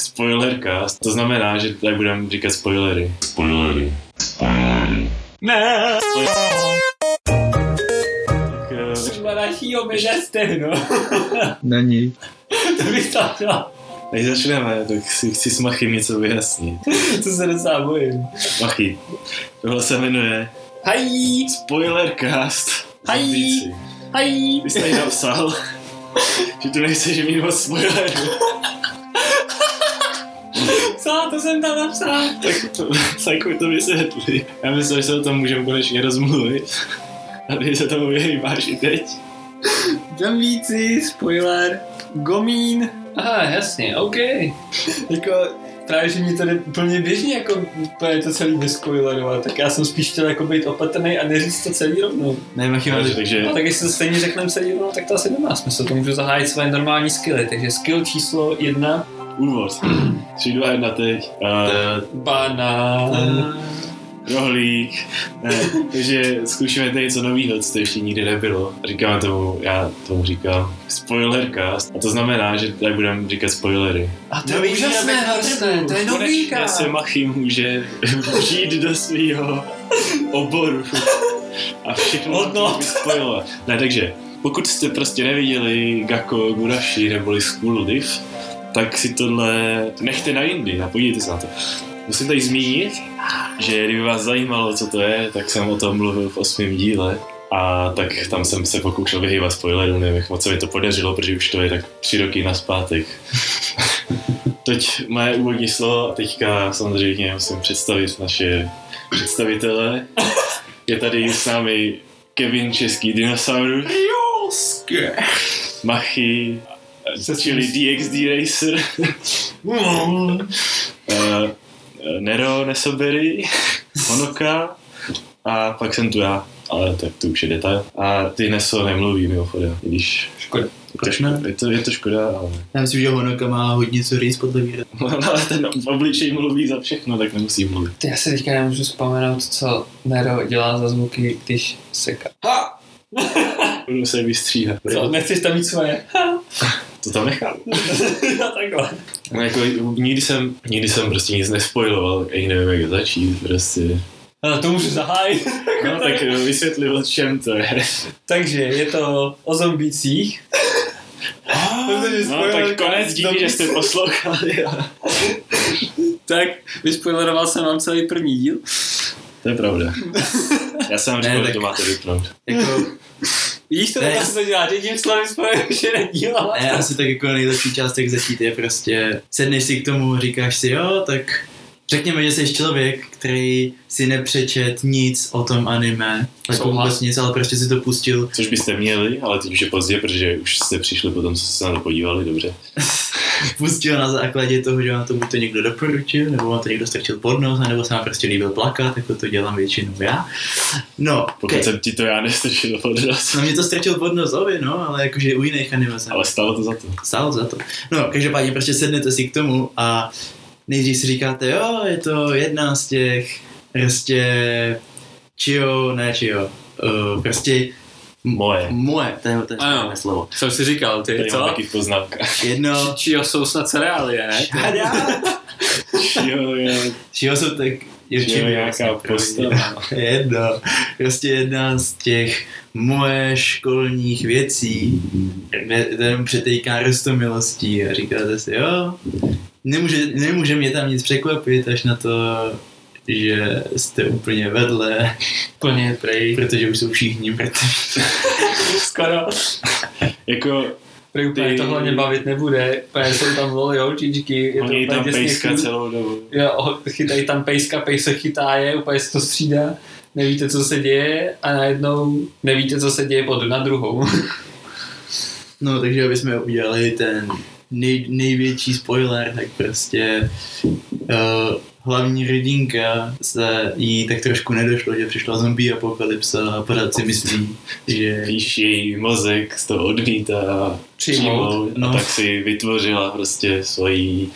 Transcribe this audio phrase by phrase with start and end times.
[0.00, 0.98] Spoilercast.
[0.98, 3.12] To znamená, že tady budeme říkat spoilery.
[3.20, 3.92] Spoilery.
[5.40, 5.98] Ne.
[7.24, 9.88] Tak, eh, Třeba našího
[10.26, 10.68] stehno.
[11.62, 12.14] Není.
[12.78, 13.30] to bych tam
[14.12, 16.80] než začneme, tak si chci s Machy něco vyjasnit.
[17.24, 18.26] To se docela bojím.
[18.60, 18.98] Machy,
[19.62, 20.50] tohle se jmenuje
[20.84, 22.70] Hají, Spoilercast.
[23.08, 23.74] Hají.
[24.12, 24.62] Hají.
[24.62, 25.54] Ty jsi tady napsal,
[26.62, 28.49] že tu nechceš mít moc spoilerů.
[31.10, 32.22] Co, to jsem tam napsal.
[32.42, 32.88] Tak to,
[33.24, 34.46] tak mi to vysvětli.
[34.62, 36.64] Já myslím, že se o tom můžeme konečně rozmluvit.
[37.48, 39.06] A ty se tomu vyhýbáš i teď.
[40.18, 41.80] Zombíci, spoiler,
[42.14, 42.90] gomín.
[43.16, 44.16] Aha, jasně, OK.
[45.10, 45.32] Jako,
[45.86, 49.84] právě, že mi to jde úplně běžně, jako úplně to celý nespoilerovat, tak já jsem
[49.84, 52.36] spíš chtěl jako být opatrný a neříct to celý rovnou.
[52.56, 55.30] Ne, Machy, Takže, takže No tak jestli to stejně řekneme celý rovnou, tak to asi
[55.30, 59.08] nemá smysl, to můžu zahájit své normální skilly, takže skill číslo jedna,
[59.40, 59.80] úvod.
[60.36, 61.30] 3, 2, 1 teď.
[61.40, 61.48] Uh,
[62.14, 63.54] banán.
[64.34, 65.06] rohlík.
[65.42, 65.60] Ne,
[65.92, 68.74] takže zkoušíme tady něco nového, co to ještě nikdy nebylo.
[68.84, 71.92] Říkáme tomu, já tomu říkám spoilercast.
[71.96, 74.10] A to znamená, že tady budeme říkat spoilery.
[74.30, 75.26] A to je úžasné,
[75.58, 76.56] to je novinka.
[76.56, 77.84] Konečně se Machy může
[78.48, 79.64] žít do svého
[80.32, 80.82] oboru.
[81.84, 83.46] A všechno spoilovat.
[83.66, 88.06] Ne, takže pokud jste prostě neviděli Gakko Gurashi neboli School Live,
[88.74, 91.46] tak si tohle nechte na jindy a podívejte se na to.
[92.06, 92.92] Musím tady zmínit,
[93.58, 97.18] že kdyby vás zajímalo, co to je, tak jsem o tom mluvil v osmém díle.
[97.52, 101.14] A tak tam jsem se pokoušel vyhýbat spoilerům, nevím, jak moc se mi to podařilo,
[101.14, 103.06] protože už to je tak tři roky naspátek.
[104.66, 108.68] Teď moje úvodní slovo a teďka samozřejmě musím představit naše
[109.10, 110.06] představitele.
[110.86, 111.94] Je tady s námi
[112.34, 114.84] Kevin Český dinosaurus,
[115.84, 116.60] Machy,
[117.40, 118.80] čili DXD Racer,
[121.08, 121.48] eh,
[122.20, 123.44] Nero Nesobery,
[124.08, 124.76] Honoka
[125.44, 127.86] a pak jsem tu já, ale tak to už je detail.
[127.96, 130.66] A ty Neso nemluví mimochodem, i když Škoda.
[131.04, 134.18] je to, je to, je to škoda, ale, Já myslím, že Honoka má hodně co
[134.18, 134.84] říct podle víra.
[135.28, 137.92] ale ten obličej mluví za všechno, tak nemusí mluvit.
[137.98, 142.30] Ty já si teďka nemůžu vzpomenout, co Nero dělá za zvuky, když seká.
[142.44, 142.80] Ha!
[143.88, 144.78] Budu se vystříhat.
[144.92, 146.04] Co, nechceš tam mít svoje?
[147.04, 147.56] To tam nechám.
[148.38, 148.90] no takhle.
[149.32, 149.60] No, jako,
[149.96, 154.00] nikdy jsem, nikdy jsem prostě nic nespojiloval, ani nevím, jak začít, prostě.
[154.42, 155.46] Ale to můžu zahájit.
[155.84, 157.82] No, tak eh, vysvětli, o čem to je.
[158.28, 160.40] Takže je to o zombících.
[162.28, 164.64] No, tak konec, díky, že jste poslouchali.
[166.24, 166.48] Tak,
[166.84, 168.56] vyspoileroval jsem vám celý první díl.
[169.42, 169.92] To je pravda.
[170.90, 172.22] Já jsem vám říkal, že to máte vypnout.
[172.46, 172.86] Jako,
[173.70, 177.06] Vidíš to, jak se to dělá, že tím slovem spojuješ jeden díl ne, asi tak
[177.06, 181.48] jako nejlepší část, jak začít, je prostě sedneš si k tomu, říkáš si, jo, tak
[181.90, 187.32] řekněme, že jsi člověk, který si nepřečet nic o tom anime, jako vůbec nic, ale
[187.32, 190.78] prostě si to pustil Což byste měli, ale teď už je pozdě, protože už jste
[190.78, 192.54] přišli po tom, co jste se na to podívali, dobře.
[193.58, 196.86] pustil na základě toho, že vám to buď to někdo doporučil, nebo vám to někdo
[196.86, 200.26] strčil pod nos, nebo se vám prostě líbil plakat, jako to dělám většinou já.
[200.98, 201.64] No, Pokud okay.
[201.64, 203.34] jsem ti to já nestrčil pod nos.
[203.34, 206.54] Na mě to strčil pod nos obě, no, ale jakože u jiných anime Ale stalo
[206.54, 206.86] to za to.
[207.04, 207.56] stálo za to.
[207.90, 210.10] No, každopádně prostě sednete si k tomu a
[210.70, 213.40] nejdřív si říkáte, jo, je to jedna z těch
[213.72, 214.24] prostě
[215.36, 216.48] čio, ne čio,
[216.82, 217.68] uh, prostě
[218.24, 218.66] Moje.
[218.70, 219.96] moje, to je, to je Ano.
[219.96, 220.28] slovo.
[220.38, 221.46] Co jsi říkal, ty, Tady mám co?
[221.48, 222.44] taky v poznámkách.
[222.44, 224.46] Jedno, Čího jsou snad cereálie, ne?
[226.26, 226.72] Jo, jo.
[227.12, 227.76] čio jsou tak, jo,
[228.10, 229.74] Jo, čio, nějaká vlastně, postava.
[229.96, 230.60] Jedno,
[230.98, 235.02] prostě jedna z těch moje školních věcí,
[235.50, 238.94] kde ten přetejká rostomilostí a říkáte si, jo,
[239.64, 242.10] nemůže, nemůže mě tam nic překvapit až na to,
[243.08, 245.16] že jste úplně vedle,
[245.58, 246.36] Plně prej.
[246.36, 247.68] protože už jsou všichni mrtví.
[248.78, 249.26] Skoro.
[250.26, 250.64] Jako,
[251.12, 252.82] Prej úplně Ty- to hlavně bavit nebude.
[252.88, 254.34] Úplně jsou tam loli holčičky.
[254.34, 255.58] Je to oni úplně tam pejska cool.
[255.58, 256.22] celou dobu.
[256.32, 259.74] Jo, chytají tam pejska, pejs se chytá je, úplně se to střídá.
[260.14, 264.06] Nevíte, co se děje a najednou nevíte, co se děje pod na druhou.
[265.62, 267.28] No, takže aby jsme udělali ten
[267.70, 270.30] nej, největší spoiler, tak prostě
[270.90, 277.04] uh, hlavní hrdinka se jí tak trošku nedošlo, že přišla zombie apokalypsa a pořád si
[277.04, 277.56] myslí,
[277.86, 281.90] že Víš, její mozek z toho odmítá Přijmout, no.
[281.90, 284.30] a tak si vytvořila prostě svoji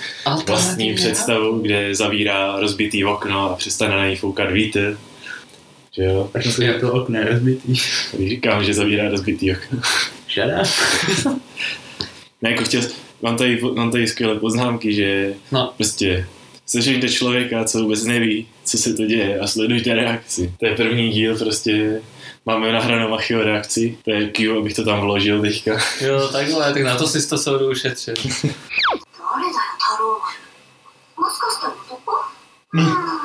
[0.47, 4.99] vlastní představu, kde zavírá rozbitý okno a přestane na něj foukat vítr.
[5.97, 6.31] Že jo?
[6.33, 7.75] tak to je to okno je rozbitý.
[8.13, 9.81] Když říkám, že zavírá rozbitý okno.
[10.29, 10.45] Shut
[11.27, 11.39] up.
[12.43, 12.83] Ne, jako chtěl,
[13.25, 15.73] mám tady, mám tady skvělé poznámky, že No.
[15.77, 16.27] prostě
[16.67, 20.55] sežeňte člověka, co vůbec neví, co se to děje a sledujte reakci.
[20.61, 22.03] To je první díl, prostě
[22.47, 25.79] máme nahranou Machio reakci, to je Q, abych to tam vložil teďka.
[26.01, 28.15] Jo, takhle, tak na to si to soudu ušetřil.
[32.75, 33.24] 誰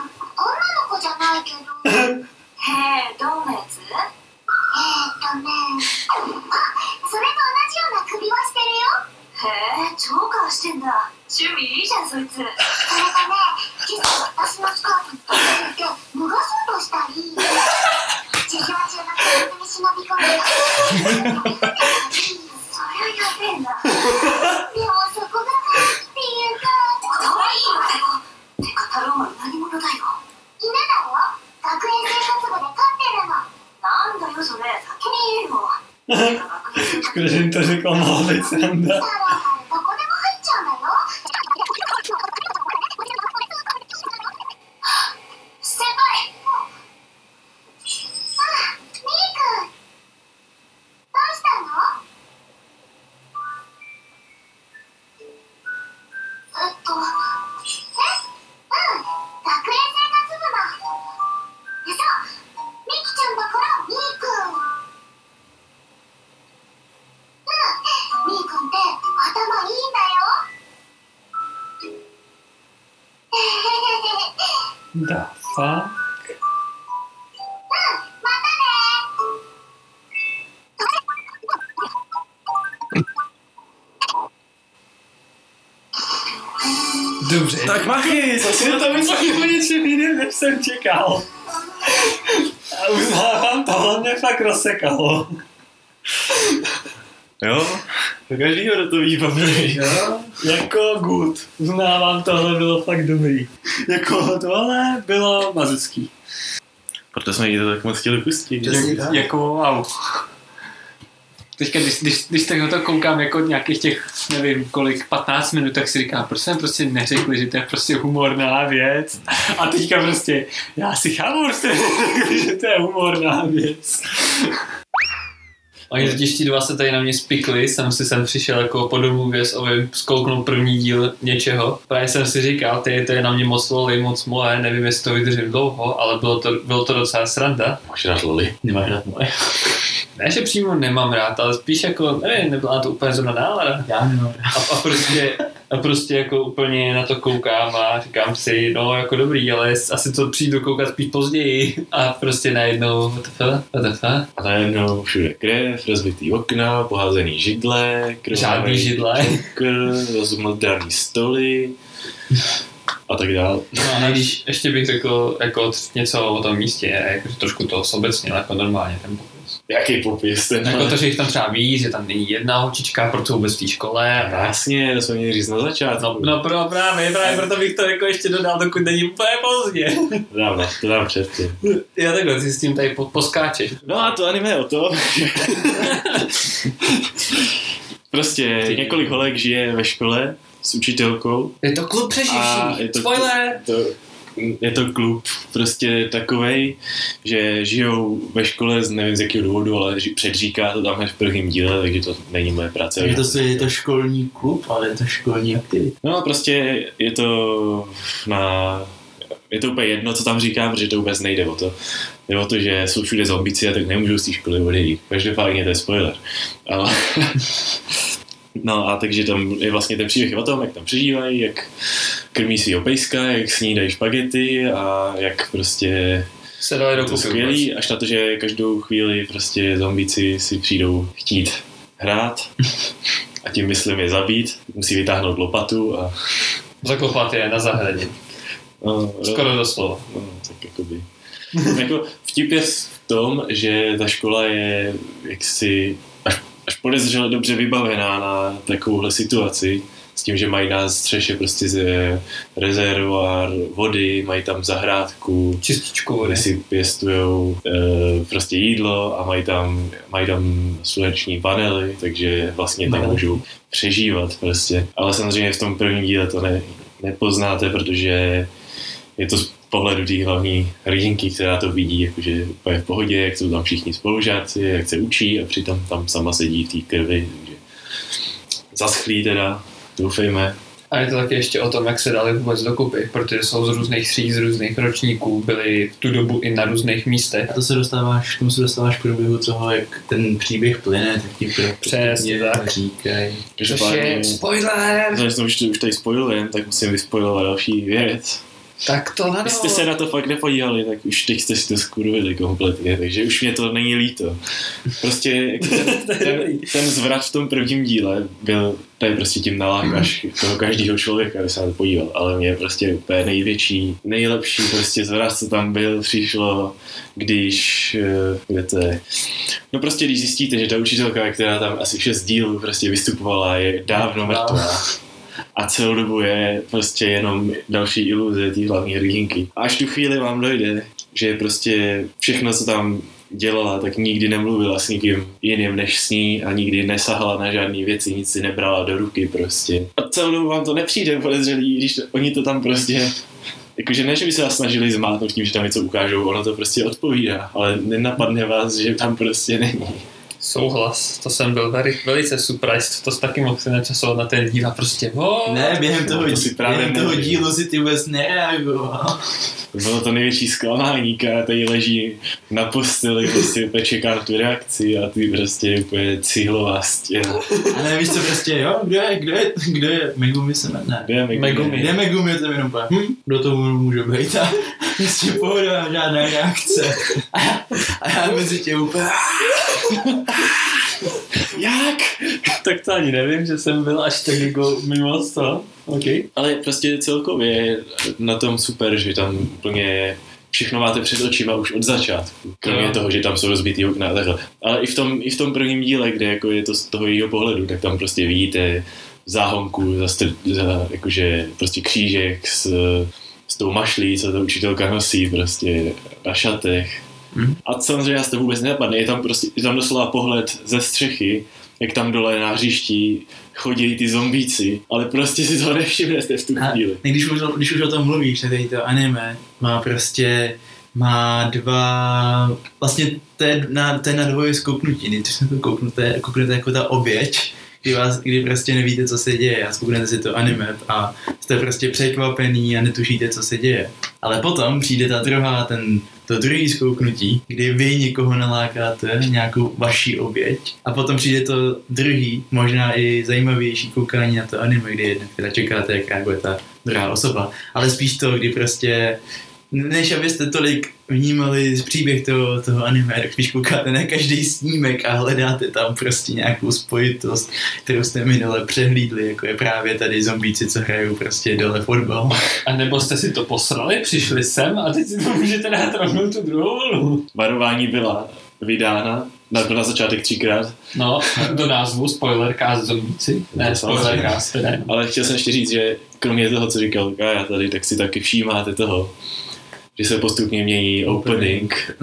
[9.99, 11.11] 超顔してんだ。
[11.27, 12.39] 趣味いいじゃんそいつ。
[12.39, 12.55] それがね
[13.83, 15.91] 今朝私のスカートに飛びて脱
[16.23, 17.35] がそうとしたり
[18.47, 20.39] 授業中のクラスに忍び込んで。
[21.19, 23.75] そりゃやべえな。
[23.75, 26.71] でもそこが可愛いっていうか
[27.19, 28.23] 可愛いわよ。
[28.55, 30.15] てか太郎丸何者だよ。
[30.63, 33.35] 犬だよ学園生活部で飼ってるの。
[33.83, 34.63] なんだよそれ。
[34.79, 35.59] 先に言えよ。
[36.07, 37.67] てか学園生活
[38.79, 38.87] 部
[87.31, 87.57] Dobře.
[87.67, 91.23] Tak machy, co si No to myslel o něčem jiném, než jsem čekal.
[92.83, 95.27] A uznávám, tohle mě fakt rozsekalo.
[97.41, 97.67] Jo,
[98.27, 99.67] to každýho do toho ví poprvé.
[99.67, 101.47] Jo, jako good.
[101.57, 103.47] Uznávám, tohle bylo fakt dobrý.
[103.89, 106.09] Jako tohle bylo mazický.
[107.13, 108.59] Proto jsme jí to tak moc chtěli pustit.
[108.59, 108.97] Přesně.
[109.11, 109.85] Jako wow.
[111.59, 115.73] Teďka, když, když, když tak na to koukám jako nějakých těch, nevím kolik, 15 minut,
[115.73, 119.21] tak si říkám, proč jsem prostě neřekl, že to je prostě humorná věc.
[119.57, 120.45] A teďka prostě,
[120.77, 124.01] já si chápu, prostě neřekl, že to je humorná věc.
[125.91, 128.97] Oni totiž ti dva se tady na mě spikli, jsem si sem přišel jako po
[128.97, 131.79] domluvě s ovým zkouknout první díl něčeho.
[131.87, 135.03] Právě jsem si říkal, ty, to je na mě moc loli, moc moje, nevím, jestli
[135.03, 137.79] to vydržím dlouho, ale bylo to, bylo to docela sranda.
[137.89, 138.55] Máš rád loli.
[138.63, 139.27] Nemáš rád moje.
[140.19, 143.85] Ne, že přímo nemám rád, ale spíš jako, nevím, nebyla na to úplně zrovna nálada.
[143.87, 144.33] Já nemám.
[144.57, 145.37] A, a, prostě,
[145.71, 150.11] a prostě jako úplně na to koukám a říkám si, no jako dobrý, ale asi
[150.11, 151.85] to přijdu koukat spíš později.
[151.91, 154.29] A prostě najednou, what the fuck, what the fuck.
[154.37, 159.25] A najednou všude krev, rozbitý okna, poházený židle, krvavý Žádný židle.
[159.31, 159.75] Joker,
[160.17, 161.69] rozmldaný stoly
[163.09, 163.59] a tak dále.
[163.73, 168.31] No a navíc ještě bych řekl jako něco o tom místě, jako trošku to sobecně,
[168.33, 169.17] jako normálně ten.
[169.71, 170.65] Jaký popis ten?
[170.67, 173.59] Jako to, že jich tam třeba víc, že tam není jedna holčička, proto vůbec v
[173.59, 174.23] té škole.
[174.23, 176.05] A Jasně, to jsme měli říct na začátku.
[176.05, 179.95] No, no pro, právě, právě proto bych to jako ještě dodal, dokud není úplně pozdě.
[180.31, 181.57] To dám, na- to dám předtím.
[181.97, 183.73] Já takhle si s tím tady po, poskáčeš.
[183.87, 185.25] No a to anime je o že...
[188.11, 192.37] prostě několik holek žije ve škole s učitelkou Je to klub přeživší.
[192.77, 193.59] je to, Spoiler!
[193.65, 193.73] to,
[194.61, 196.75] je to klub prostě takovej,
[197.25, 201.49] že žijou ve škole, z- nevím z jakého důvodu, ale předříká to tam v prvním
[201.49, 202.99] díle, takže to není moje práce.
[202.99, 205.97] Takže to se je to školní klub, ale je to školní aktivita.
[206.03, 207.89] No a prostě je to
[208.27, 208.81] na...
[209.51, 211.73] Je to úplně jedno, co tam říkám, protože to vůbec nejde o to.
[212.29, 214.99] Jde o to, že jsou všude zombici a tak nemůžou z té školy odejít.
[215.09, 216.13] Každopádně to je spoiler.
[216.67, 216.91] Ale...
[218.63, 221.67] No a takže tam je vlastně ten příběh o tom, jak tam přežívají, jak
[222.33, 226.25] krmí svýho pejska, jak snídají špagety a jak prostě
[226.59, 231.51] Se dali do skvělý, až na to, že každou chvíli prostě zombici si přijdou chtít
[231.97, 232.49] hrát
[233.45, 236.13] a tím myslím je zabít, musí vytáhnout lopatu a
[236.83, 238.07] Zakopat je na zahradě.
[238.85, 239.99] no, Skoro doslova.
[240.15, 241.03] no, tak jakoby.
[241.79, 245.97] jako vtip je v tom, že ta škola je jaksi
[246.81, 249.81] podezřele dobře vybavená na takovouhle situaci,
[250.19, 252.21] s tím, že mají na střeše prostě ze
[252.57, 256.37] rezervoár vody, mají tam zahrádku, Čističku kde vody.
[256.37, 263.05] si pěstují e, prostě jídlo a mají tam, mají tam sluneční panely, takže vlastně tam
[263.05, 264.87] můžou přežívat prostě.
[264.95, 266.61] Ale samozřejmě v tom prvním díle to ne,
[267.03, 268.47] nepoznáte, protože
[269.17, 269.37] je to
[269.69, 273.93] pohledu té hlavní hrdinky, která to vidí, jakože úplně v pohodě, jak jsou tam všichni
[273.93, 277.53] spolužáci, jak se učí a přitom tam sama sedí v té krvi, takže
[278.79, 279.63] zaschlý teda.
[279.97, 280.55] doufejme.
[280.91, 283.77] A je to taky ještě o tom, jak se dali vůbec dokupy, protože jsou z
[283.77, 287.49] různých tříd, z různých ročníků, byli v tu dobu i na různých místech.
[287.49, 291.21] A to se dostáváš, k tomu se dostáváš v průběhu toho, jak ten příběh plyne,
[291.21, 292.67] tak ti Přesně tak.
[292.69, 293.35] říkají.
[293.57, 295.13] Což je spoiler!
[295.13, 298.48] vzhledem, že už, už tady spoilujem, tak musím vyspoilovat další věc.
[298.87, 301.67] Tak to na Když jste se na to fakt nepodívali, tak už teď jste si
[301.67, 304.37] to skurvili kompletně, takže už mě to není líto.
[305.01, 310.25] Prostě ten, ten, ten zvrat v tom prvním díle byl, to je prostě tím nalákáš
[310.41, 315.05] toho každého člověka, aby se na to podíval, ale mě prostě úplně největší, nejlepší prostě
[315.05, 316.75] zvrat, co tam byl, přišlo,
[317.15, 319.01] když, eh, kde to je,
[319.73, 323.83] no prostě když zjistíte, že ta učitelka, která tam asi šest dílů prostě vystupovala, je
[323.85, 324.81] dávno mrtvá.
[325.55, 329.47] A celou dobu je prostě jenom další iluze té hlavní hrdinky.
[329.55, 334.89] Až tu chvíli vám dojde, že prostě všechno, co tam dělala, tak nikdy nemluvila s
[334.89, 338.97] nikým jiným než s ní a nikdy nesahala na žádné věci, nic si nebrala do
[338.97, 339.87] ruky prostě.
[339.97, 343.11] A celou dobu vám to nepřijde podezřelý, když to, oni to tam prostě
[343.79, 346.55] Jakože ne, že by se vás snažili zmátnout tím, že tam něco ukážou, ono to
[346.55, 349.85] prostě odpovídá, ale nenapadne vás, že tam prostě není.
[350.49, 354.49] Souhlas, to jsem byl very, velice surprised, to jsi taky mohl si načasovat na ten
[354.49, 355.53] díl a prostě what?
[355.53, 359.19] Ne, během No, toho, to si právě během toho dílu si ty vůbec nereagoval.
[359.73, 362.11] Bylo to největší zklamání, která tady leží
[362.51, 367.33] na posteli, prostě úplně čeká na tu reakci a ty prostě úplně cihlová stěna.
[367.75, 370.97] A ne, víš co prostě, jo, kdo je, kdo je, kdo je, Megumi se jmenuje.
[371.05, 371.39] Kde je Megumi?
[371.39, 371.77] Megumi.
[371.77, 374.51] Kde je Megumi, to je jenom úplně, hm, kdo to může být a
[374.97, 376.95] prostě pohoda, žádná reakce.
[377.33, 377.65] A já,
[378.01, 379.05] a já mezi tě úplně,
[381.57, 381.97] Jak?
[382.69, 385.63] Tak to ani nevím, že jsem byl až tak jako mimo to.
[385.85, 386.03] OK.
[386.35, 387.77] Ale prostě celkově je
[388.19, 390.17] na tom super, že tam úplně
[390.51, 392.55] všechno máte před očima už od začátku.
[392.59, 392.91] Kromě Jo.
[392.93, 394.37] toho, že tam jsou rozbitý okna a takhle.
[394.63, 397.07] Ale i v tom, i v tom prvním díle, kde jako je to z toho
[397.07, 398.83] jejího pohledu, tak tam prostě vidíte
[399.25, 402.73] záhonku za, str- za jakože prostě křížek s,
[403.47, 405.91] s tou mašlí, co ta učitelka nosí prostě
[406.25, 407.01] na šatech.
[407.35, 407.55] Mhm.
[407.65, 408.97] A samozřejmě vás to vůbec nenapadne.
[408.97, 411.45] Je tam prostě, je tam doslova pohled ze střechy,
[411.79, 413.21] jak tam dole na hřišti
[413.55, 416.97] chodí ty zombíci, ale prostě si to nevšimnete v tu A chvíli.
[417.01, 420.55] když už, o- když už o tom mluvíš, tak tady to anime má prostě
[420.95, 426.19] má dva, vlastně to je na, to je na dvoje zkouknutí, když se to kouknete,
[426.21, 430.17] kouknete jako ta oběť, kdy, vás, kdy prostě nevíte, co se děje a zkouknete si
[430.19, 433.91] to anime a jste prostě překvapený a netušíte, co se děje.
[434.21, 440.19] Ale potom přijde ta druhá, ten, to druhý zkouknutí, kdy vy někoho nalákáte, nějakou vaši
[440.19, 445.29] oběť a potom přijde to druhý, možná i zajímavější koukání na to anime, kdy jednak
[445.35, 449.19] teda čekáte, jak reaguje ta druhá osoba, ale spíš to, kdy prostě
[449.71, 455.13] než abyste tolik vnímali z příběh toho, toho anime, spíš koukáte na každý snímek a
[455.13, 457.51] hledáte tam prostě nějakou spojitost,
[457.83, 462.29] kterou jste minule přehlídli, jako je právě tady zombíci, co hrajou prostě dole fotbal.
[462.65, 466.29] A nebo jste si to posrali, přišli sem a teď si to můžete dát rovnou
[466.29, 467.25] tu druhou vlnu.
[467.35, 468.27] Varování byla
[468.61, 471.19] vydána, na, na začátek třikrát, No,
[471.53, 473.45] do názvu spoiler cast zombíci.
[473.55, 474.29] Ne, To spoiler samozřejmě.
[474.29, 474.69] cast teda.
[474.69, 474.91] jenom.
[474.91, 478.19] ale chtěl jsem ještě říct, že kromě toho, co říkal Kája tady, tak si taky
[478.19, 479.11] všímáte toho,
[479.99, 481.95] že se postupně mění opening.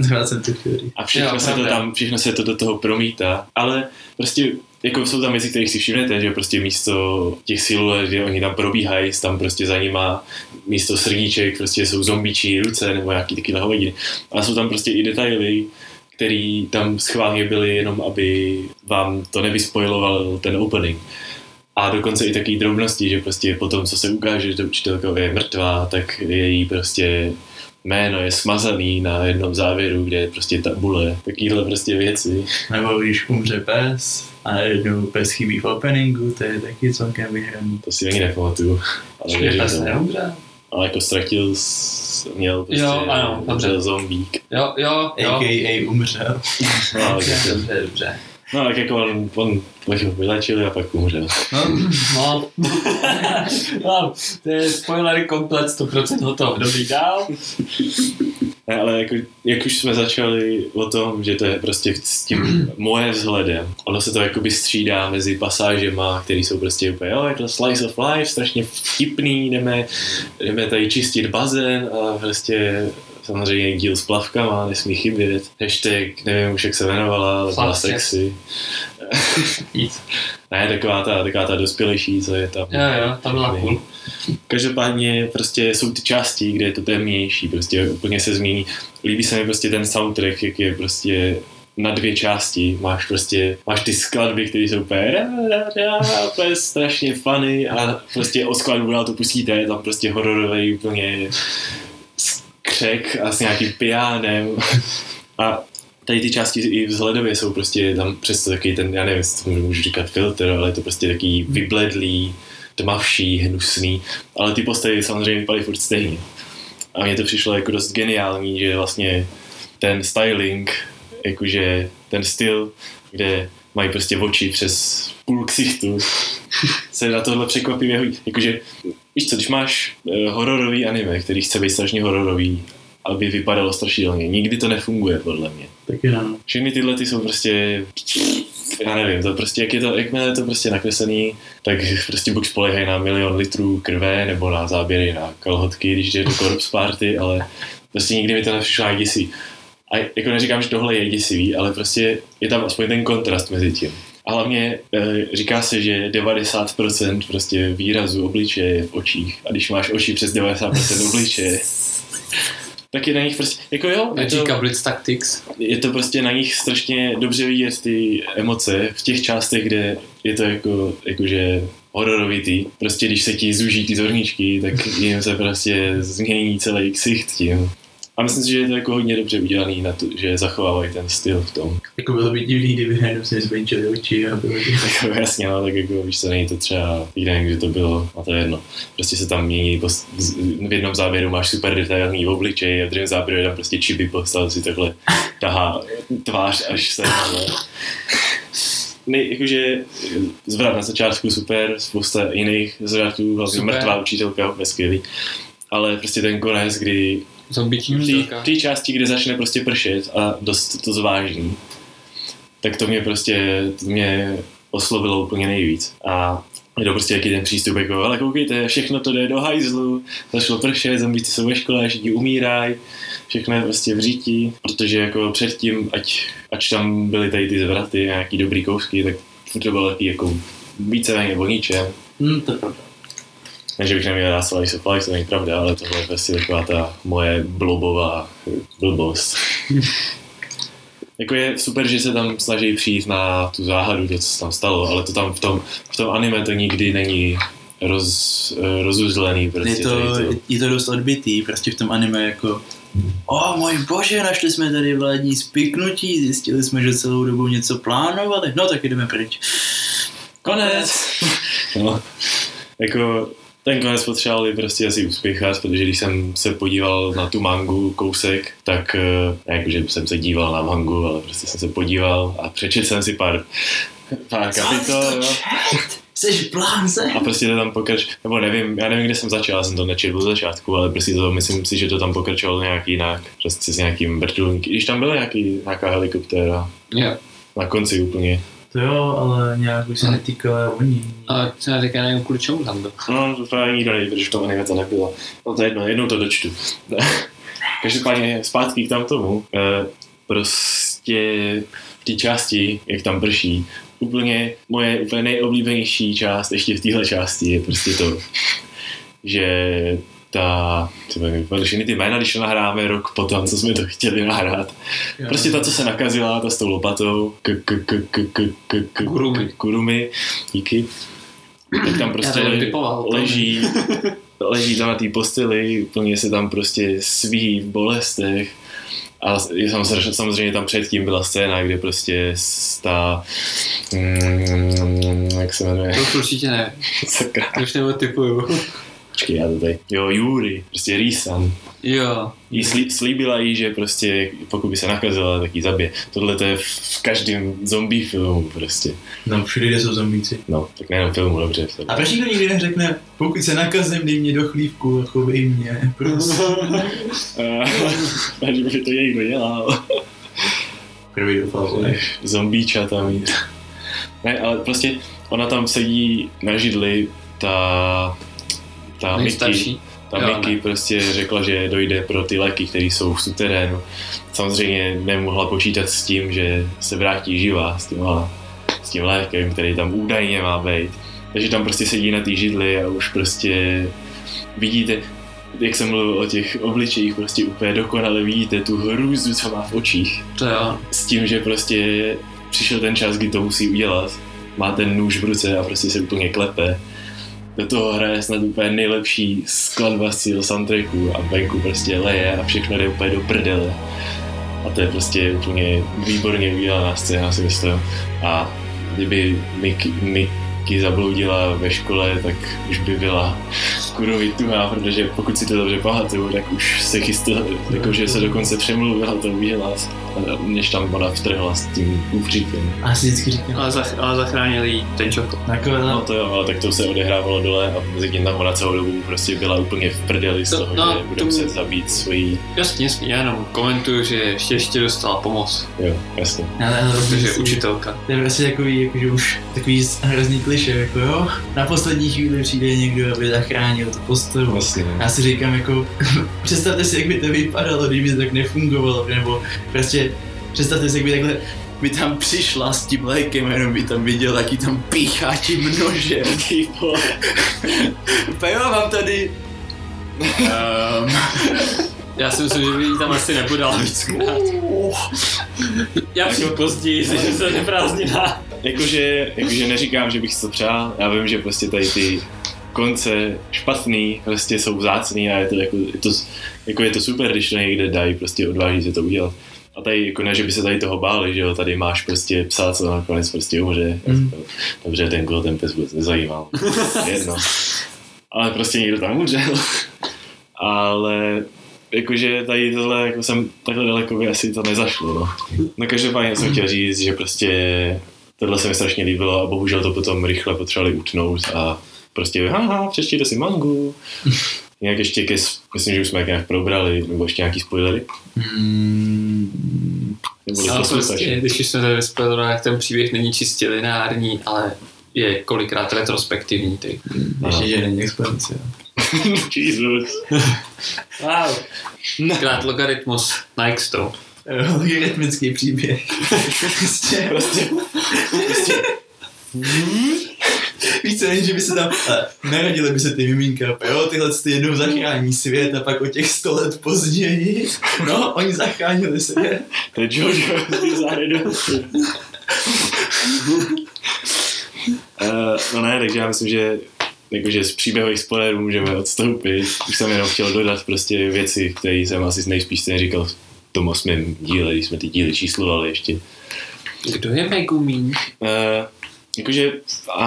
[0.96, 5.06] A všechno, Jo, se to tam, všechno se to do toho promítá, ale prostě jako
[5.06, 9.12] jsou tam věci, které si všimnete, že prostě místo těch siluet, že oni tam probíhají,
[9.22, 10.26] tam prostě za nima
[10.66, 13.94] místo srdíček prostě jsou zombičí ruce nebo nějaký takovýhle hovadiny.
[14.30, 15.64] Ale jsou tam prostě i detaily,
[16.16, 20.98] který tam schválně byly jenom, aby vám to nevyspojiloval ten opening.
[21.76, 25.18] A dokonce i taky drobnosti, že prostě po tom, co se ukáže, že ta učitelka
[25.18, 27.32] je mrtvá, tak její prostě
[27.86, 31.16] jméno je smazaný na jednom závěru, kde je prostě tabule.
[31.24, 32.44] Takovýhle prostě věci.
[32.70, 37.78] Nebo když umře pes a najednou pes chybí v openingu, to je taky celkem vyhraný.
[37.84, 38.80] To si ani nepamatuju.
[39.24, 39.84] Ale, věřím pes tomu.
[39.84, 40.34] neumře.
[40.72, 41.54] ale jako ztratil,
[42.36, 43.52] měl prostě Jo, ano, dobře.
[43.54, 44.36] umřel zombík.
[44.50, 45.30] Jo, jo, jo.
[45.30, 45.88] A.k.a.
[45.90, 46.40] umřel.
[46.94, 48.16] No, ale Dobře, dobře, dobře.
[48.54, 51.26] No tak jako on, on, on ho vylečili a pak umřel.
[51.52, 51.64] No,
[52.14, 52.50] no.
[53.84, 54.12] no,
[54.42, 56.58] to je spoiler komplet 100% hotov.
[56.58, 57.26] Dobrý dál.
[58.66, 62.72] Ne, ale jako, jak už jsme začali o tom, že to je prostě s tím
[62.76, 67.34] moje vzhledem, ono se to jakoby střídá mezi pasážema, které jsou prostě úplně, jo, je
[67.34, 69.86] to slice of life, strašně vtipný, jdeme,
[70.40, 72.86] jdeme tady čistit bazén a prostě
[73.26, 75.42] samozřejmě díl s plavkama, nesmí chybět.
[75.60, 78.34] Hashtag, nevím už jak se jmenovala, ale byla sexy.
[79.74, 80.02] Nic.
[80.50, 82.66] Ne, taková ta, taková ta dospělejší, co je tam.
[82.70, 83.82] Jo, jo, ta byla cool.
[84.48, 88.66] Každopádně prostě jsou ty části, kde je to temnější, prostě úplně se změní.
[89.04, 91.36] Líbí se mi prostě ten soundtrack, jak je prostě
[91.76, 92.78] na dvě části.
[92.80, 95.20] Máš prostě, máš ty skladby, které jsou úplně, ra,
[95.76, 100.12] ra, ra, úplně strašně funny a prostě o skladbu dál to pustíte, je tam prostě
[100.12, 101.30] hororový úplně
[102.76, 104.48] křek a s nějakým pijánem.
[105.38, 105.64] A
[106.04, 109.50] tady ty části i vzhledově jsou prostě tam přesto taky ten, já nevím, jestli to
[109.50, 112.34] můžu říkat filtr, ale je to prostě taký vybledlý,
[112.74, 114.02] tmavší, hnusný,
[114.36, 116.18] ale ty postavy samozřejmě vypadají furt stejně.
[116.94, 119.26] A mně to přišlo jako dost geniální, že vlastně
[119.78, 120.70] ten styling,
[121.26, 122.72] jakože ten styl,
[123.10, 125.98] kde mají prostě oči přes půl ksichtu,
[126.92, 128.18] se na tohle překvapivě hodí.
[128.26, 128.60] Jakože,
[129.16, 132.62] víš co, když máš uh, hororový anime, který chce být strašně hororový,
[133.04, 134.28] aby vypadalo strašidelně.
[134.28, 135.66] Nikdy to nefunguje, podle mě.
[135.86, 136.36] Taky ano.
[136.46, 137.82] Všechny tyhle ty jsou prostě
[138.86, 142.46] já nevím, to prostě, jak je to, jakmile je to prostě nakreslený, tak prostě buď
[142.46, 147.18] spolehají na milion litrů krve, nebo na záběry na kalhotky, když jde do corpse party,
[147.18, 147.46] ale
[147.92, 149.30] prostě nikdy mi to nepřišlo děsí.
[149.92, 153.72] A jako neříkám, že tohle je děsivý, ale prostě je tam aspoň ten kontrast mezi
[153.72, 153.92] tím.
[154.26, 159.38] A hlavně e, říká se, že 90% prostě výrazu obličeje je v očích.
[159.46, 161.60] A když máš oči přes 90% obličeje,
[162.90, 165.42] tak je na nich prostě, jako jo, je to, Blitz Tactics.
[165.58, 170.34] je to prostě na nich strašně dobře vidět ty emoce v těch částech, kde je
[170.34, 171.62] to jako, jakože
[171.92, 172.66] hororovitý.
[172.78, 177.70] Prostě když se ti zúží ty zorničky, tak jim se prostě změní celý ksicht tím.
[178.18, 181.08] A myslím si, že je to jako hodně dobře udělaný na to, že zachovávají ten
[181.08, 181.78] styl v tom.
[181.96, 184.60] Jako bylo by divný, kdyby najednou se zmenšily oči a bylo by...
[185.02, 188.22] Jako jasně, no, tak jako víš co, není to třeba, nevím, kdy to bylo, a
[188.22, 188.62] to je jedno.
[188.94, 190.08] Prostě se tam mění, post,
[190.68, 194.08] v jednom záběru máš super detailní obličej a v druhém záběru je tam prostě čiby
[194.08, 194.94] postal si takhle
[195.40, 195.82] tahá
[196.24, 197.46] tvář až se ale...
[199.06, 199.78] Ne, jakože
[200.46, 205.02] zvrat na začátku super, spousta jiných zvratů, hlavně mrtvá učitelka, skvělý.
[205.70, 210.82] Ale prostě ten konec, kdy Zombiční v té části, kde začne prostě pršet a dost
[210.84, 211.56] to zvážní,
[212.60, 214.38] tak to mě prostě, to mě
[214.70, 215.94] oslovilo úplně nejvíc.
[216.04, 216.46] A
[216.78, 220.58] je to prostě jaký ten přístup, jako, ale koukejte, všechno to jde do hajzlu, začalo
[220.58, 222.74] pršet, zombíci jsou ve škole, všichni umírají,
[223.28, 227.98] všechno je prostě v řítí, protože jako předtím, ať, ať tam byly tady ty zvraty,
[227.98, 229.14] nějaký dobrý kousky, tak
[229.52, 230.34] furt to bylo taky jako
[230.80, 231.86] víceméně o ničem.
[232.20, 232.85] Hm, to je pravda.
[233.78, 236.32] Ne, že bych neměl rád Slice of Life, to není pravda, ale tohle je prostě
[236.32, 238.30] taková ta moje blobová
[238.80, 239.36] blbost.
[241.18, 244.52] jako je super, že se tam snaží přijít na tu záhadu, to, co se tam
[244.52, 245.62] stalo, ale to tam v tom,
[245.92, 247.38] v tom anime to nikdy není
[247.80, 249.50] roz, eh, rozuzlený.
[249.50, 250.38] Prostě Je to, to.
[250.48, 252.62] je to dost odbitý, prostě v tom anime jako
[253.26, 258.52] O můj bože, našli jsme tady vládní spiknutí, zjistili jsme, že celou dobu něco plánovali,
[258.56, 259.40] no tak jdeme pryč.
[260.42, 260.92] Konec!
[261.76, 262.02] no,
[262.78, 263.30] jako
[263.66, 268.52] ten konec potřebovali prostě asi uspěchat, protože když jsem se podíval na tu mangu kousek,
[268.64, 272.34] tak eh, ne jako, že jsem se díval na mangu, ale prostě jsem se podíval
[272.38, 273.44] a přečetl jsem si pár,
[274.28, 275.02] pár kapitol.
[275.02, 275.28] jo.
[276.14, 277.12] Jsi blánze?
[277.16, 279.86] A prostě to tam pokrač, nebo nevím, já nevím, kde jsem začal, já jsem to
[279.86, 283.72] nečetl do začátku, ale prostě to, myslím si, že to tam pokračovalo nějak jinak, prostě
[283.72, 287.16] s nějakým vrtulníky, když tam byla nějaký, nějaká helikoptéra, Jo.
[287.56, 288.40] na konci úplně.
[288.76, 291.04] To jo, ale nějak už se netýkala oni.
[291.28, 292.92] Ale třeba teďka nevím, kvůli čemu tam byl.
[293.08, 295.14] No, to právě nikdo neví, protože v tom anime to nebylo.
[295.46, 296.52] No to je jedno, jednou to dočtu.
[297.82, 299.44] Každopádně zpátky k tam tomu.
[299.54, 299.86] E,
[300.26, 301.22] prostě
[302.00, 303.66] v té části, jak tam prší,
[303.98, 308.18] úplně moje úplně nejoblíbenější část ještě v téhle části je prostě to,
[309.24, 309.98] že
[310.30, 314.74] ta, vypadly všechny ty jména, když to nahráme rok potom, co jsme to chtěli nahrát.
[315.28, 318.76] Prostě ta, co se nakazila, ta s tou lopatou, k, k, k, k, k, k,
[318.92, 319.48] k, Kurumi.
[319.56, 320.10] kurumi,
[320.52, 320.84] díky.
[321.86, 322.40] Tak tam prostě
[323.12, 323.62] leží,
[324.40, 328.50] leží tam na té posteli, úplně se tam prostě sví v bolestech.
[329.22, 329.38] A
[329.70, 332.34] samozřejmě, samozřejmě tam předtím byla scéna, kde prostě
[332.82, 333.24] ta,
[333.92, 336.74] mm, jak se jmenuje, To už určitě ne.
[337.06, 338.48] sakra, To už nebo typuju.
[339.16, 341.52] Počkej, já to tady, jo, Yuri, prostě Risan,
[341.82, 342.32] Jo.
[342.50, 345.90] jí slí, slíbila jí, že prostě pokud by se nakazila, tak ji zabije.
[346.10, 348.94] Tohle to je v každém zombie filmu prostě.
[349.28, 350.38] Tam všude, kde jsou zombíci.
[350.48, 351.66] No, tak nejenom filmu, dobře.
[351.88, 355.92] A proč nikdo nikdy neřekne, pokud se nakazím, dej mě do chlívku a chovej mě,
[355.98, 356.56] prosím.
[358.42, 359.84] A že by to někdo dělal.
[361.14, 361.84] Prvý doufal,
[362.22, 363.30] Zombíča tam jít.
[364.24, 364.94] Ne, ale prostě
[365.28, 368.18] ona tam sedí na židli, ta,
[369.00, 369.76] ta Mickey,
[370.10, 370.60] ta Jo, Mickey ne.
[370.60, 373.80] prostě řekla, že dojde pro ty léky, které jsou v suterénu.
[374.32, 377.98] Samozřejmě nemohla počítat s tím, že se vrátí živá s tím,
[378.82, 380.90] s tím lékem, který tam údajně má být.
[381.32, 383.86] Takže tam prostě sedí na té židli a už prostě
[384.56, 384.98] vidíte,
[385.60, 389.74] jak jsem mluvil o těch obličejích, prostě úplně dokonale vidíte tu hrůzu, co má v
[389.74, 390.24] očích.
[390.38, 390.78] To jo.
[390.90, 392.16] S tím, že prostě
[392.50, 394.12] přišel ten čas, kdy to musí udělat.
[394.56, 396.80] Má ten nůž v ruce a prostě se úplně klepe.
[397.56, 402.44] Do toho hraje snad úplně nejlepší skladba z celého soundtracku a venku prostě leje a
[402.44, 403.74] všechno jde úplně do prdele.
[404.66, 407.80] A to je prostě úplně výborně udělaná scéna, si myslím.
[408.22, 408.56] A
[408.94, 409.92] kdyby Mickey,
[410.66, 412.34] Mickey zabloudila ve škole, tak
[412.70, 413.38] už by byla
[413.96, 418.56] kurvy tuhá, protože pokud si to dobře pamatuju, tak už se chystala, jakože se dokonce
[418.56, 419.88] přemluvila to udělat,
[420.46, 422.72] než tam ona vtrhla s tím kufříkem.
[422.82, 423.56] A si vždycky říkám.
[423.56, 425.38] Ale, zach, ale zachránili jí ten čokol.
[425.48, 428.52] Nakonec, No to jo, ale tak to se odehrávalo dole a mezi tím tam ona
[428.52, 431.50] celou dobu prostě byla úplně v prdeli z To- toho, no, že bude to- muset
[431.50, 436.44] zabít svojí, Jasně, jasně, já jenom komentuju, že ještě, ještě dostala pomoc, jo, jasně.
[436.66, 437.98] ale, ale protože je si- učitelka.
[438.06, 442.76] To je prostě takový, jakože už takový hrozný kliše, jako jo, na poslední chvíli přijde
[442.76, 444.52] někdo, aby zachránil tu postavu.
[444.52, 444.84] Vlastně.
[444.98, 445.86] Já si říkám jako,
[446.42, 449.42] představte si, jak by to vypadalo, kdyby to tak nefungovalo, nebo
[449.72, 450.12] prostě
[450.52, 451.36] představte si, jak by takhle
[451.80, 456.24] by tam přišla s tím lékem, jenom by tam viděl, jaký tam píchá tím nožem.
[456.48, 457.00] Ty vole.
[458.30, 459.30] Úplně jo, mám tady...
[460.20, 461.12] Um,
[462.16, 464.42] Já si myslím, že by jí tam asi nepodala víckrát.
[466.14, 468.42] Já přijdu později, že se neprázdnina.
[468.62, 472.20] Jakože, jakože neříkám, že bych si to přál, já vím, že prostě tady ty
[472.72, 476.10] konce špatný prostě jsou vzácný a je to jako, je to,
[476.66, 479.34] jako je to super, když to někde dají, prostě odváží se to udělat.
[479.76, 482.44] A tady jako ne, že by se tady toho báli, že jo, tady máš prostě
[482.44, 484.00] psa, co nakonec prostě umře.
[484.06, 484.30] Mm.
[484.84, 486.48] Dobře, ten koho ten pes vůbec nezajímal.
[487.06, 487.36] Jedno.
[488.32, 489.54] Ale prostě někdo tam umřel.
[490.54, 491.44] Ale
[491.96, 495.28] jakože tady tohle, jako jsem takhle daleko by asi to nezašlo, no.
[495.76, 498.00] No každopádně jsem chtěl říct, že prostě
[498.38, 501.82] tohle se mi strašně líbilo a bohužel to potom rychle potřebovali utnout a
[502.12, 503.94] prostě haha, přečtěte si mangu.
[504.80, 505.34] Nějak ještě ke,
[505.74, 508.02] myslím, že už jsme nějak probrali, nebo ještě nějaký spoilery.
[508.58, 514.40] mm, Nebo Ale prostě, když už jsme tady vyspěli, tak ten příběh není čistě lineární,
[514.46, 514.72] ale
[515.14, 516.78] je kolikrát retrospektivní.
[516.78, 517.00] Ty.
[517.46, 518.60] ještě, že není expozice.
[519.56, 520.10] Jesus.
[521.20, 521.56] Wow.
[522.40, 524.12] Krát logaritmus na x to.
[524.72, 526.02] Logaritmický příběh.
[526.78, 527.68] prostě, Prostě,
[528.46, 528.74] prostě
[531.04, 534.50] Víš co, že by se tam, ale narodili by se ty mimínka, jo, tyhle ty
[534.50, 537.68] jednou zachrání svět a pak o těch sto let později,
[538.06, 539.62] no, oni zachránili svět.
[539.94, 540.56] to je Jojo
[540.94, 541.80] z
[545.22, 545.28] Uh,
[545.74, 546.78] no ne, takže já myslím, že
[547.30, 549.66] jakože z příběhových spoilerů můžeme odstoupit.
[549.88, 553.36] Už jsem jenom chtěl dodat prostě věci, které jsem asi nejspíš neříkal v
[553.72, 556.18] tom osmém díle, když jsme ty díly číslovali ještě.
[557.12, 558.12] Kdo je Megumin?
[558.38, 558.48] Uh,
[559.38, 559.72] jakože
[560.14, 560.26] a,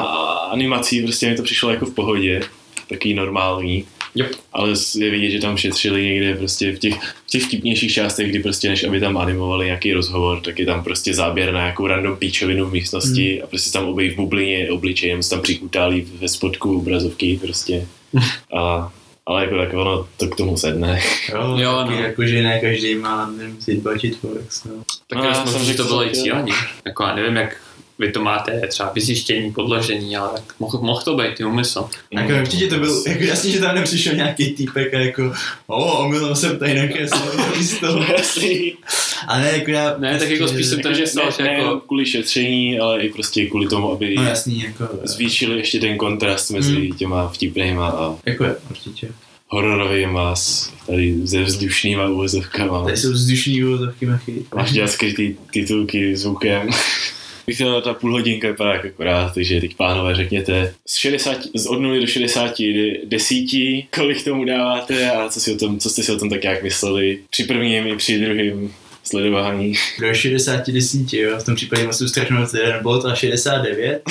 [0.51, 2.41] animací prostě mi to přišlo jako v pohodě,
[2.89, 3.85] takový normální.
[4.15, 4.31] Yep.
[4.53, 8.39] Ale je vidět, že tam šetřili někde prostě v těch, v těch vtipnějších částech, kdy
[8.39, 12.15] prostě než aby tam animovali nějaký rozhovor, tak je tam prostě záběr na nějakou random
[12.17, 13.43] píčovinu v místnosti Hmm.
[13.43, 17.87] a prostě tam objeví v bublině obličej, nebo se tam přikutálí ve spodku obrazovky prostě.
[18.57, 18.91] A,
[19.25, 20.99] ale jako tak ono to k tomu sedne.
[21.33, 21.91] Jo, Jo, no.
[21.91, 24.71] jako, že ne každý má nemusí dbačit Forex, no.
[25.07, 26.53] Tak No, já jsem že to bylo i cíleně.
[26.85, 27.57] Jako já nevím, jak
[27.99, 31.89] vy to máte třeba vyzjištění, podložení, ale tak mohl, mohl to být i úmysl.
[32.11, 35.33] Jako určitě to byl, jako jasně, že tam nepřišel nějaký týpek a jako,
[35.67, 37.87] o, omylem jsem tady nakreslil místo.
[39.27, 39.95] Ale ne, jako já...
[39.97, 42.79] Ne, tak jako prostě- spíš jsem to Takže myslel, ne, že ne jako- kvůli šetření,
[42.79, 44.89] ale i prostě kvůli tomu, aby No jasný, jako...
[45.03, 46.97] zvýšili ještě ten kontrast mezi Hmm.
[46.97, 49.07] těma vtipnýma a Jako je, určitě.
[49.47, 52.83] hororovýma s tady ze vzdušnýma uvozovkama.
[52.85, 54.45] Tady jsou vzdušní úvodovky machy.
[54.55, 56.69] Máš dělat skrytý titulky zvukem.
[57.49, 61.79] Vychtěla ta půl hodinka vypadá jak akorát, takže teď pánové řekněte z, 60, z od
[61.79, 66.03] 0 do 60 de- desítí, kolik tomu dáváte a co, si o tom, co jste
[66.03, 69.73] si o tom tak nějak mysleli při prvním i při druhém sledování.
[69.99, 74.01] Do 60 desíti, jo, v tom případě musím strašnout jeden bod a 69.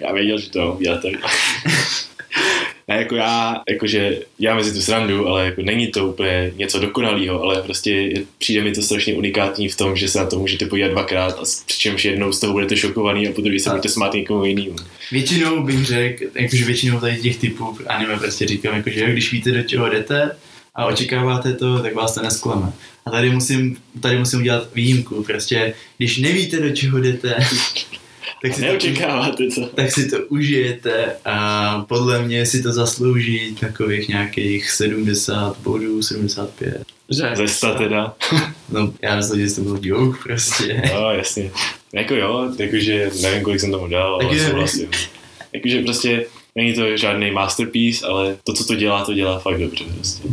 [0.00, 1.12] Já věděl, že to udělat tak.
[2.88, 7.42] Ne, jako já, jakože já mezi tu srandu, ale jako není to úplně něco dokonalého,
[7.42, 10.66] ale prostě je, přijde mi to strašně unikátní v tom, že se na to můžete
[10.66, 13.88] podívat dvakrát a přičemž jednou z toho budete šokovaný a po druhé se A- budete
[13.88, 14.76] smát někomu jinému.
[15.12, 19.62] Většinou bych řekl, jakože většinou tady těch typů anime prostě říkám, jakože když víte, do
[19.62, 20.30] čeho jdete
[20.74, 22.72] a očekáváte to, tak vás to nesklame.
[23.06, 27.36] A tady musím, tady musím udělat výjimku, prostě když nevíte, do čeho jdete,
[28.44, 29.66] tak si, to, Neočekáváte to.
[29.66, 36.82] tak si to užijete a podle mě si to zaslouží takových nějakých 70 bodů, 75.
[37.10, 37.30] Že?
[37.34, 38.14] Ze sta teda.
[38.68, 40.82] No, já myslím, že to byl joke prostě.
[40.94, 41.50] No, jasně.
[41.92, 44.50] Jako jo, jakože nevím, kolik jsem tomu dal, ale Taky nevím.
[44.50, 44.90] souhlasím.
[45.52, 46.26] Jakože prostě
[46.56, 49.84] Není to žádný masterpiece, ale to, co to dělá, to dělá fakt dobře.
[49.94, 50.28] Prostě.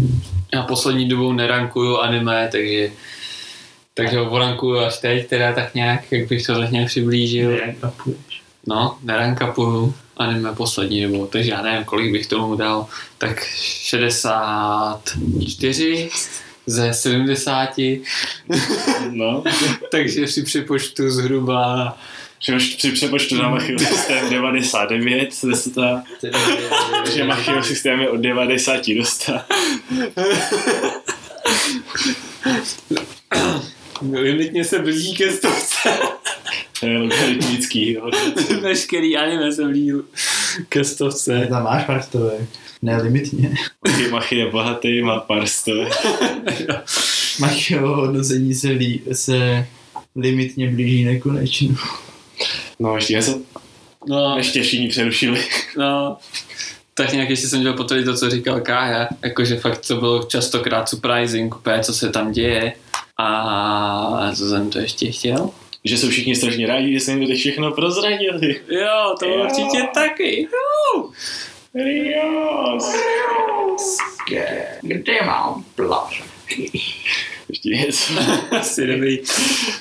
[0.54, 2.92] Já poslední dobou nerankuju anime, takže
[4.02, 7.52] takže ho rankuju až teď, teda tak nějak, jak bych to tak nějak přiblížil.
[7.52, 8.42] Nerankapuješ.
[8.68, 12.88] No, nerankapuju anime poslední dobou, takže já nevím, kolik bych tomu dal,
[13.18, 16.10] tak 64
[16.66, 17.70] ze 70,
[19.12, 19.44] No,
[19.92, 21.98] takže při přepočtu zhruba
[22.78, 25.82] při přepočtu na Machio systém 99 ze 100,
[27.14, 29.34] že Machio systém je od 90 do 100.
[34.12, 35.90] limitně se blíží ke stovce.
[36.80, 37.98] To je logaritmický.
[38.62, 39.92] Veškerý anime se blíží
[40.70, 41.48] ke stovce.
[41.50, 42.32] Tam máš prstové.
[42.82, 43.56] Nelimitně.
[43.88, 45.94] Machy, Machy je bohatý, má pár stovek.
[47.70, 49.68] Jeho hodnocení se, lí, se
[50.16, 51.76] limitně blíží nekonečno.
[52.80, 53.42] No, ještě něco?
[54.08, 55.44] No, Ještě všichni přerušili.
[55.78, 56.18] no,
[56.94, 60.90] tak nějak ještě jsem chtěl potvrdit to, co říkal Kája, jakože fakt to bylo častokrát
[60.90, 62.74] surprising, úplně, co se tam děje.
[63.22, 65.50] A co jsem to ještě chtěl?
[65.86, 68.62] Že jsou všichni strašně rádi, že se jim to všechno prozradili.
[68.70, 69.44] Jo, to Jo.
[69.44, 70.48] určitě taky.
[71.76, 72.92] Rios.
[74.82, 76.24] Kde mám pláž?
[77.50, 78.14] Ještě něco.
[78.52, 79.18] Asi dobrý.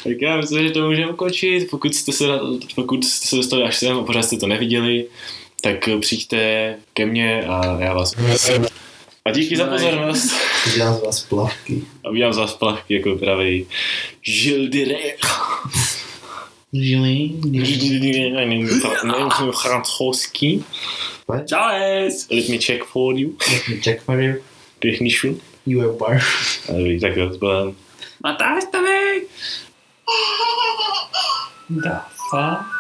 [0.05, 1.71] Tak já myslím, že to můžeme ukončit.
[1.71, 2.25] Pokud jste se,
[2.75, 5.07] pokud jste se dostali až sem a pořád jste to neviděli,
[5.63, 8.15] tak přijďte ke mně a já vás
[9.25, 10.33] a díky za pozornost.
[10.75, 11.83] Dělám z vás plavky.
[12.05, 13.67] A udělám z vás plavky jako pravý
[14.23, 15.21] Žildirek.
[19.63, 20.65] Francouzský.
[21.47, 22.09] Čau!
[22.31, 23.31] Let me check for you.
[23.87, 24.35] Jack Mario.
[24.79, 25.41] Technišu.
[25.67, 26.23] You are bar.
[26.69, 27.75] A dobrý, tak jo, zbyl.
[28.23, 28.79] Matáš to?
[31.71, 32.80] Da, fa.